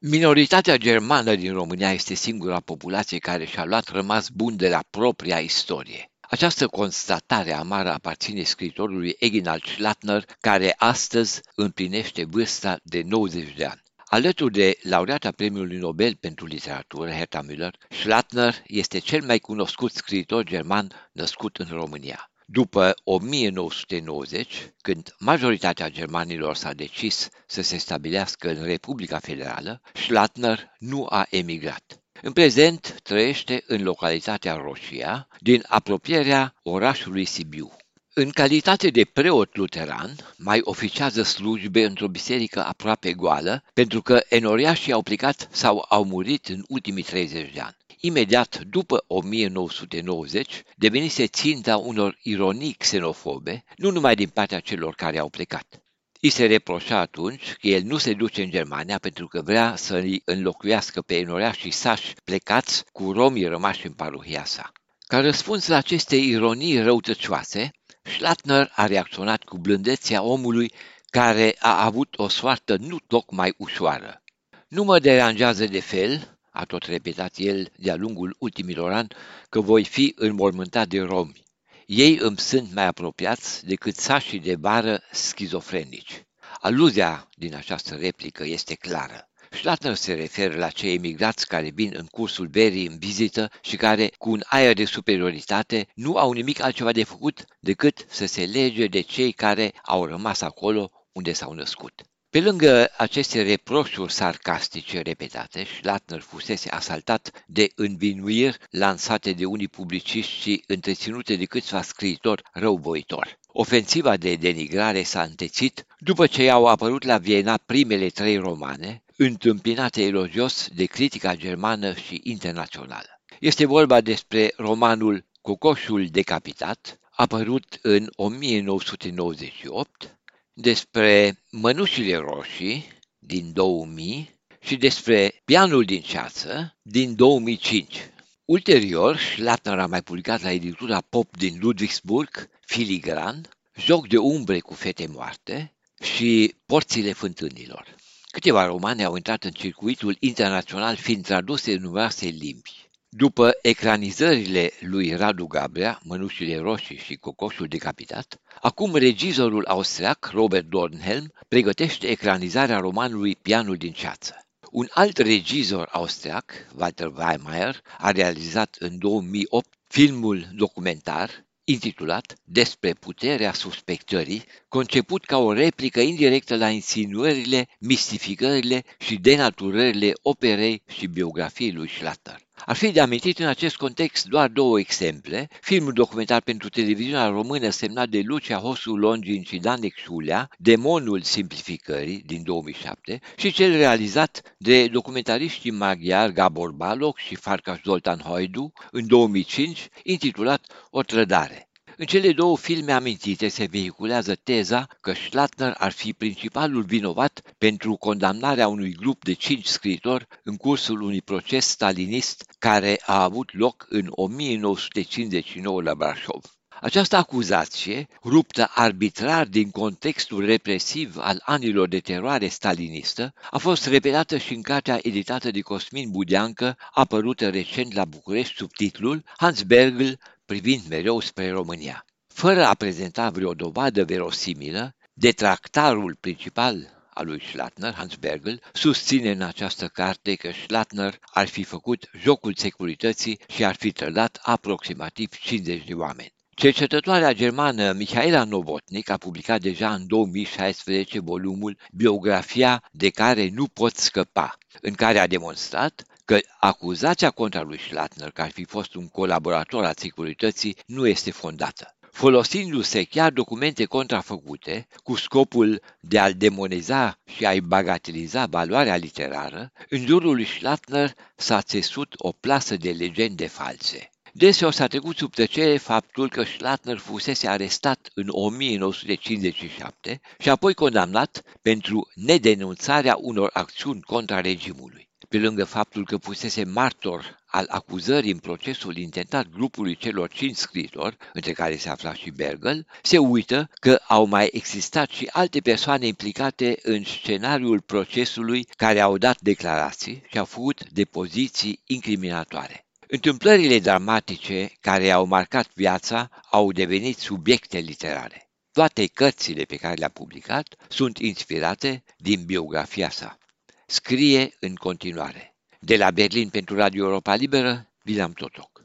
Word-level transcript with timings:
Minoritatea 0.00 0.76
germană 0.76 1.34
din 1.34 1.52
România 1.52 1.92
este 1.92 2.14
singura 2.14 2.60
populație 2.60 3.18
care 3.18 3.44
și-a 3.44 3.64
luat 3.64 3.88
rămas 3.88 4.28
bun 4.28 4.56
de 4.56 4.68
la 4.68 4.84
propria 4.90 5.38
istorie. 5.38 6.10
Această 6.20 6.66
constatare 6.66 7.52
amară 7.52 7.92
aparține 7.92 8.42
scriitorului 8.42 9.16
Eginald 9.18 9.62
Schlatner, 9.64 10.24
care 10.40 10.74
astăzi 10.76 11.40
împlinește 11.54 12.24
vârsta 12.24 12.78
de 12.82 13.02
90 13.04 13.54
de 13.56 13.64
ani. 13.64 13.82
Alături 14.04 14.52
de 14.52 14.78
laureata 14.82 15.30
Premiului 15.30 15.78
Nobel 15.78 16.14
pentru 16.14 16.46
literatură, 16.46 17.10
Herta 17.10 17.40
Müller, 17.42 17.72
Schlatner 17.88 18.62
este 18.66 18.98
cel 18.98 19.22
mai 19.24 19.38
cunoscut 19.38 19.92
scriitor 19.92 20.44
german 20.44 21.08
născut 21.12 21.56
în 21.56 21.68
România. 21.70 22.27
După 22.50 22.94
1990, 23.04 24.72
când 24.80 25.14
majoritatea 25.18 25.88
germanilor 25.88 26.56
s-a 26.56 26.72
decis 26.72 27.28
să 27.46 27.62
se 27.62 27.76
stabilească 27.76 28.48
în 28.48 28.64
Republica 28.64 29.18
Federală, 29.18 29.80
Schlatner 29.94 30.74
nu 30.78 31.06
a 31.10 31.26
emigrat. 31.30 32.02
În 32.22 32.32
prezent 32.32 33.00
trăiește 33.02 33.64
în 33.66 33.82
localitatea 33.82 34.54
Roșia, 34.54 35.28
din 35.38 35.64
apropierea 35.68 36.54
orașului 36.62 37.24
Sibiu. 37.24 37.76
În 38.12 38.30
calitate 38.30 38.88
de 38.88 39.04
preot 39.04 39.56
luteran, 39.56 40.14
mai 40.36 40.60
oficiază 40.62 41.22
slujbe 41.22 41.84
într-o 41.84 42.08
biserică 42.08 42.64
aproape 42.64 43.12
goală, 43.12 43.64
pentru 43.74 44.02
că 44.02 44.20
enoriașii 44.28 44.92
au 44.92 45.02
plecat 45.02 45.48
sau 45.50 45.84
au 45.88 46.04
murit 46.04 46.46
în 46.46 46.64
ultimii 46.68 47.02
30 47.02 47.52
de 47.52 47.60
ani. 47.60 47.76
Imediat 48.00 48.60
după 48.60 49.04
1990, 49.06 50.62
devenise 50.76 51.26
ținta 51.26 51.76
unor 51.76 52.18
ironii 52.22 52.72
xenofobe, 52.72 53.64
nu 53.76 53.90
numai 53.90 54.14
din 54.14 54.28
partea 54.28 54.60
celor 54.60 54.94
care 54.94 55.18
au 55.18 55.28
plecat. 55.28 55.82
I 56.20 56.28
se 56.28 56.46
reproșa 56.46 56.98
atunci 56.98 57.52
că 57.60 57.66
el 57.66 57.82
nu 57.82 57.96
se 57.96 58.12
duce 58.12 58.42
în 58.42 58.50
Germania 58.50 58.98
pentru 58.98 59.26
că 59.26 59.42
vrea 59.42 59.76
să-i 59.76 60.22
înlocuiască 60.24 61.00
pe 61.02 61.16
enoriașii 61.16 61.70
sași 61.70 62.14
plecați 62.24 62.84
cu 62.92 63.12
romii 63.12 63.46
rămași 63.46 63.86
în 63.86 63.92
parohia 63.92 64.44
sa. 64.44 64.72
Ca 65.06 65.20
răspuns 65.20 65.66
la 65.66 65.76
aceste 65.76 66.16
ironii 66.16 66.82
răutăcioase, 66.82 67.70
Schlatner 68.02 68.72
a 68.74 68.86
reacționat 68.86 69.42
cu 69.42 69.58
blândețea 69.58 70.22
omului 70.22 70.72
care 71.10 71.56
a 71.58 71.84
avut 71.84 72.18
o 72.18 72.28
soartă 72.28 72.76
nu 72.76 72.98
tocmai 73.06 73.54
ușoară. 73.56 74.22
Nu 74.68 74.84
mă 74.84 74.98
deranjează 74.98 75.64
de 75.64 75.80
fel, 75.80 76.37
a 76.58 76.64
tot 76.64 76.82
repetat 76.82 77.34
el 77.36 77.72
de-a 77.76 77.94
lungul 77.94 78.36
ultimilor 78.38 78.92
ani, 78.92 79.08
că 79.48 79.60
voi 79.60 79.84
fi 79.84 80.12
înmormântat 80.16 80.88
de 80.88 81.00
romi. 81.00 81.42
Ei 81.86 82.18
îmi 82.20 82.38
sunt 82.38 82.74
mai 82.74 82.86
apropiați 82.86 83.66
decât 83.66 83.96
sașii 83.96 84.40
de 84.40 84.54
vară 84.54 85.02
schizofrenici. 85.12 86.26
Aluzia 86.60 87.28
din 87.36 87.54
această 87.54 87.94
replică 87.94 88.44
este 88.46 88.74
clară. 88.74 89.28
Schlatner 89.50 89.94
se 89.94 90.14
referă 90.14 90.56
la 90.56 90.68
cei 90.68 90.94
emigrați 90.94 91.46
care 91.46 91.70
vin 91.74 91.92
în 91.96 92.06
cursul 92.06 92.46
verii 92.46 92.86
în 92.86 92.98
vizită 92.98 93.50
și 93.62 93.76
care, 93.76 94.10
cu 94.18 94.30
un 94.30 94.42
aer 94.44 94.74
de 94.74 94.84
superioritate, 94.84 95.88
nu 95.94 96.16
au 96.16 96.32
nimic 96.32 96.62
altceva 96.62 96.92
de 96.92 97.04
făcut 97.04 97.44
decât 97.60 98.06
să 98.08 98.26
se 98.26 98.44
lege 98.44 98.86
de 98.86 99.00
cei 99.00 99.32
care 99.32 99.72
au 99.82 100.04
rămas 100.06 100.40
acolo 100.40 100.90
unde 101.12 101.32
s-au 101.32 101.52
născut. 101.52 102.02
Pe 102.30 102.40
lângă 102.40 102.90
aceste 102.96 103.42
reproșuri 103.42 104.12
sarcastice 104.12 105.00
repetate, 105.00 105.64
Schlatner 105.64 106.20
fusese 106.20 106.70
asaltat 106.70 107.44
de 107.46 107.68
învinuiri 107.74 108.58
lansate 108.70 109.32
de 109.32 109.44
unii 109.44 109.68
publiciști 109.68 110.40
și 110.40 110.62
întreținute 110.66 111.36
de 111.36 111.44
câțiva 111.44 111.82
scriitori 111.82 112.42
răuvoitori. 112.52 113.38
Ofensiva 113.46 114.16
de 114.16 114.34
denigrare 114.34 115.02
s-a 115.02 115.22
întețit 115.22 115.86
după 115.98 116.26
ce 116.26 116.50
au 116.50 116.66
apărut 116.66 117.04
la 117.04 117.18
Viena 117.18 117.58
primele 117.66 118.08
trei 118.08 118.36
romane, 118.36 119.02
întâmpinate 119.16 120.02
elogios 120.02 120.68
de 120.74 120.84
critica 120.84 121.36
germană 121.36 121.94
și 121.94 122.20
internațională. 122.22 123.20
Este 123.40 123.66
vorba 123.66 124.00
despre 124.00 124.52
romanul 124.56 125.24
Cocoșul 125.40 126.06
decapitat, 126.06 126.98
apărut 127.10 127.78
în 127.82 128.10
1998, 128.16 130.18
despre 130.60 131.42
mănușile 131.50 132.16
roșii 132.16 132.84
din 133.18 133.52
2000 133.52 134.40
și 134.60 134.76
despre 134.76 135.42
pianul 135.44 135.84
din 135.84 136.00
ceață 136.00 136.76
din 136.82 137.14
2005. 137.14 138.10
Ulterior, 138.44 139.16
Schlatner 139.16 139.78
a 139.78 139.86
mai 139.86 140.02
publicat 140.02 140.42
la 140.42 140.50
editura 140.50 141.00
Pop 141.00 141.36
din 141.36 141.58
Ludwigsburg, 141.60 142.48
Filigran, 142.60 143.48
Joc 143.76 144.08
de 144.08 144.16
umbre 144.16 144.58
cu 144.60 144.74
fete 144.74 145.06
moarte 145.06 145.74
și 146.00 146.54
Porțile 146.66 147.12
fântânilor. 147.12 147.94
Câteva 148.30 148.66
romane 148.66 149.04
au 149.04 149.16
intrat 149.16 149.44
în 149.44 149.50
circuitul 149.50 150.16
internațional 150.18 150.96
fiind 150.96 151.24
traduse 151.24 151.72
în 151.72 151.82
numeroase 151.82 152.26
limbi. 152.26 152.87
După 153.10 153.58
ecranizările 153.62 154.70
lui 154.80 155.14
Radu 155.14 155.46
Gabrea, 155.46 156.00
Mănușile 156.02 156.58
roșii 156.58 156.96
și 156.96 157.16
Cocoșul 157.16 157.66
decapitat, 157.66 158.40
acum 158.60 158.94
regizorul 158.94 159.64
austriac 159.64 160.30
Robert 160.32 160.66
Dornhelm 160.66 161.32
pregătește 161.48 162.06
ecranizarea 162.06 162.78
romanului 162.78 163.36
Pianul 163.36 163.76
din 163.76 163.92
ceață. 163.92 164.46
Un 164.70 164.88
alt 164.90 165.16
regizor 165.16 165.88
austriac, 165.92 166.52
Walter 166.78 167.12
Weimeyer, 167.16 167.82
a 167.98 168.10
realizat 168.10 168.76
în 168.78 168.98
2008 168.98 169.68
filmul 169.86 170.48
documentar 170.54 171.46
intitulat 171.64 172.34
Despre 172.44 172.92
puterea 172.92 173.52
suspectării, 173.52 174.44
conceput 174.68 175.24
ca 175.24 175.38
o 175.38 175.52
replică 175.52 176.00
indirectă 176.00 176.56
la 176.56 176.68
insinuările, 176.68 177.68
mistificările 177.78 178.84
și 178.98 179.16
denaturările 179.16 180.12
operei 180.22 180.82
și 180.86 181.06
biografiei 181.06 181.72
lui 181.72 181.88
Schlatter. 181.88 182.47
Ar 182.66 182.76
fi 182.76 182.90
de 182.90 183.00
amintit 183.00 183.38
în 183.38 183.46
acest 183.46 183.76
context 183.76 184.26
doar 184.26 184.48
două 184.48 184.78
exemple, 184.78 185.48
filmul 185.60 185.92
documentar 185.92 186.40
pentru 186.40 186.68
televiziunea 186.68 187.28
română 187.28 187.70
semnat 187.70 188.08
de 188.08 188.20
Lucia 188.24 188.58
Hosu 188.58 188.96
Longin 188.96 189.42
și 189.42 189.58
Dan 189.58 189.82
Exulea, 189.82 190.50
Demonul 190.56 191.22
simplificării 191.22 192.22
din 192.26 192.42
2007 192.42 193.20
și 193.36 193.52
cel 193.52 193.76
realizat 193.76 194.54
de 194.58 194.88
documentariștii 194.88 195.70
maghiari 195.70 196.32
Gabor 196.32 196.70
Balog 196.70 197.16
și 197.16 197.34
Farkas 197.34 197.78
Zoltan 197.84 198.18
Hoidu 198.18 198.72
în 198.90 199.06
2005, 199.06 199.88
intitulat 200.02 200.88
O 200.90 201.02
trădare. 201.02 201.67
În 202.00 202.06
cele 202.06 202.32
două 202.32 202.56
filme 202.56 202.92
amintite 202.92 203.48
se 203.48 203.64
vehiculează 203.64 204.34
teza 204.34 204.86
că 205.00 205.12
Schlatner 205.12 205.74
ar 205.78 205.92
fi 205.92 206.12
principalul 206.12 206.82
vinovat 206.82 207.54
pentru 207.58 207.96
condamnarea 207.96 208.68
unui 208.68 208.94
grup 208.94 209.24
de 209.24 209.32
cinci 209.32 209.66
scriitori 209.66 210.26
în 210.42 210.56
cursul 210.56 211.00
unui 211.00 211.22
proces 211.22 211.66
stalinist 211.66 212.54
care 212.58 213.00
a 213.04 213.22
avut 213.22 213.54
loc 213.54 213.86
în 213.88 214.06
1959 214.10 215.82
la 215.82 215.94
Brașov. 215.94 216.58
Această 216.80 217.16
acuzație, 217.16 218.08
ruptă 218.24 218.70
arbitrar 218.74 219.46
din 219.46 219.70
contextul 219.70 220.44
represiv 220.44 221.16
al 221.16 221.42
anilor 221.44 221.88
de 221.88 221.98
teroare 221.98 222.48
stalinistă, 222.48 223.34
a 223.50 223.58
fost 223.58 223.86
repetată 223.86 224.36
și 224.36 224.54
în 224.54 224.62
cartea 224.62 224.98
editată 225.02 225.50
de 225.50 225.60
Cosmin 225.60 226.10
Budeancă, 226.10 226.76
apărută 226.92 227.48
recent 227.48 227.94
la 227.94 228.04
București 228.04 228.56
sub 228.56 228.72
titlul 228.72 229.24
Hans 229.36 229.62
Bergel, 229.62 230.18
privind 230.50 230.82
mereu 230.88 231.20
spre 231.20 231.50
România. 231.50 232.04
Fără 232.26 232.64
a 232.64 232.74
prezenta 232.74 233.30
vreo 233.30 233.54
dovadă 233.54 234.04
verosimilă, 234.04 234.94
detractarul 235.12 236.16
principal 236.20 236.76
al 237.14 237.26
lui 237.26 237.42
Schlatner, 237.50 237.94
Hans 237.94 238.14
Bergel, 238.14 238.62
susține 238.72 239.30
în 239.30 239.42
această 239.42 239.86
carte 239.86 240.34
că 240.34 240.50
Schlatner 240.62 241.18
ar 241.22 241.48
fi 241.48 241.62
făcut 241.62 242.10
jocul 242.18 242.54
securității 242.56 243.40
și 243.48 243.64
ar 243.64 243.74
fi 243.74 243.92
trădat 243.92 244.38
aproximativ 244.42 245.28
50 245.30 245.84
de 245.84 245.94
oameni. 245.94 246.34
Cercetătoarea 246.54 247.32
germană 247.32 247.92
Michaela 247.92 248.44
Novotnik 248.44 249.10
a 249.10 249.16
publicat 249.16 249.60
deja 249.60 249.94
în 249.94 250.06
2016 250.06 251.20
volumul 251.20 251.78
Biografia 251.92 252.84
de 252.92 253.10
care 253.10 253.48
nu 253.48 253.66
pot 253.66 253.96
scăpa, 253.96 254.58
în 254.80 254.92
care 254.92 255.18
a 255.18 255.26
demonstrat 255.26 256.04
că 256.28 256.38
acuzația 256.58 257.30
contra 257.30 257.62
lui 257.62 257.78
Schlatner 257.78 258.30
că 258.30 258.42
ar 258.42 258.50
fi 258.50 258.64
fost 258.64 258.94
un 258.94 259.08
colaborator 259.08 259.84
al 259.84 259.94
securității 259.96 260.76
nu 260.86 261.06
este 261.06 261.30
fondată 261.30 261.96
folosindu-se 262.18 263.04
chiar 263.04 263.30
documente 263.30 263.84
contrafăcute 263.84 264.86
cu 265.02 265.14
scopul 265.14 265.82
de 266.00 266.18
a-l 266.18 266.32
demoniza 266.32 267.18
și 267.24 267.46
a-i 267.46 267.60
bagateliza 267.60 268.46
valoarea 268.46 268.96
literară, 268.96 269.72
în 269.88 270.06
jurul 270.06 270.34
lui 270.34 270.46
Schlatner 270.46 271.14
s-a 271.36 271.62
țesut 271.62 272.14
o 272.16 272.32
plasă 272.32 272.76
de 272.76 272.90
legende 272.90 273.46
false. 273.46 274.10
Deseori 274.32 274.74
s-a 274.74 274.86
trecut 274.86 275.16
sub 275.16 275.34
tăcere 275.34 275.76
faptul 275.76 276.28
că 276.28 276.42
Schlatner 276.42 276.96
fusese 276.96 277.48
arestat 277.48 278.10
în 278.14 278.26
1957 278.28 280.20
și 280.38 280.48
apoi 280.48 280.74
condamnat 280.74 281.42
pentru 281.62 282.08
nedenunțarea 282.14 283.16
unor 283.20 283.50
acțiuni 283.52 284.00
contra 284.00 284.40
regimului. 284.40 285.07
Pe 285.28 285.38
lângă 285.38 285.64
faptul 285.64 286.04
că 286.04 286.16
fusese 286.16 286.64
martor 286.64 287.38
al 287.46 287.66
acuzării 287.68 288.32
în 288.32 288.38
procesul 288.38 288.96
intentat 288.96 289.48
grupului 289.48 289.96
celor 289.96 290.28
cinci 290.28 290.56
scritori, 290.56 291.16
între 291.32 291.52
care 291.52 291.76
se 291.76 291.88
afla 291.88 292.14
și 292.14 292.30
Bergel, 292.30 292.86
se 293.02 293.18
uită 293.18 293.70
că 293.74 294.00
au 294.06 294.24
mai 294.26 294.48
existat 294.52 295.10
și 295.10 295.28
alte 295.32 295.60
persoane 295.60 296.06
implicate 296.06 296.78
în 296.82 297.04
scenariul 297.04 297.80
procesului 297.80 298.66
care 298.76 299.00
au 299.00 299.18
dat 299.18 299.40
declarații 299.40 300.22
și 300.30 300.38
au 300.38 300.44
făcut 300.44 300.90
depoziții 300.90 301.82
incriminatoare. 301.86 302.86
Întâmplările 303.06 303.78
dramatice 303.78 304.72
care 304.80 305.10
au 305.10 305.26
marcat 305.26 305.68
viața 305.74 306.30
au 306.50 306.72
devenit 306.72 307.18
subiecte 307.18 307.78
literare. 307.78 308.50
Toate 308.72 309.06
cărțile 309.06 309.62
pe 309.62 309.76
care 309.76 309.94
le-a 309.94 310.08
publicat 310.08 310.74
sunt 310.88 311.18
inspirate 311.18 312.04
din 312.16 312.44
biografia 312.44 313.10
sa. 313.10 313.37
Scrie 313.90 314.56
în 314.60 314.74
continuare. 314.74 315.54
De 315.78 315.96
la 315.96 316.10
Berlin 316.10 316.48
pentru 316.48 316.76
Radio 316.76 317.04
Europa 317.04 317.34
Liberă, 317.34 317.88
Vilam 318.02 318.32
Totoc. 318.32 318.77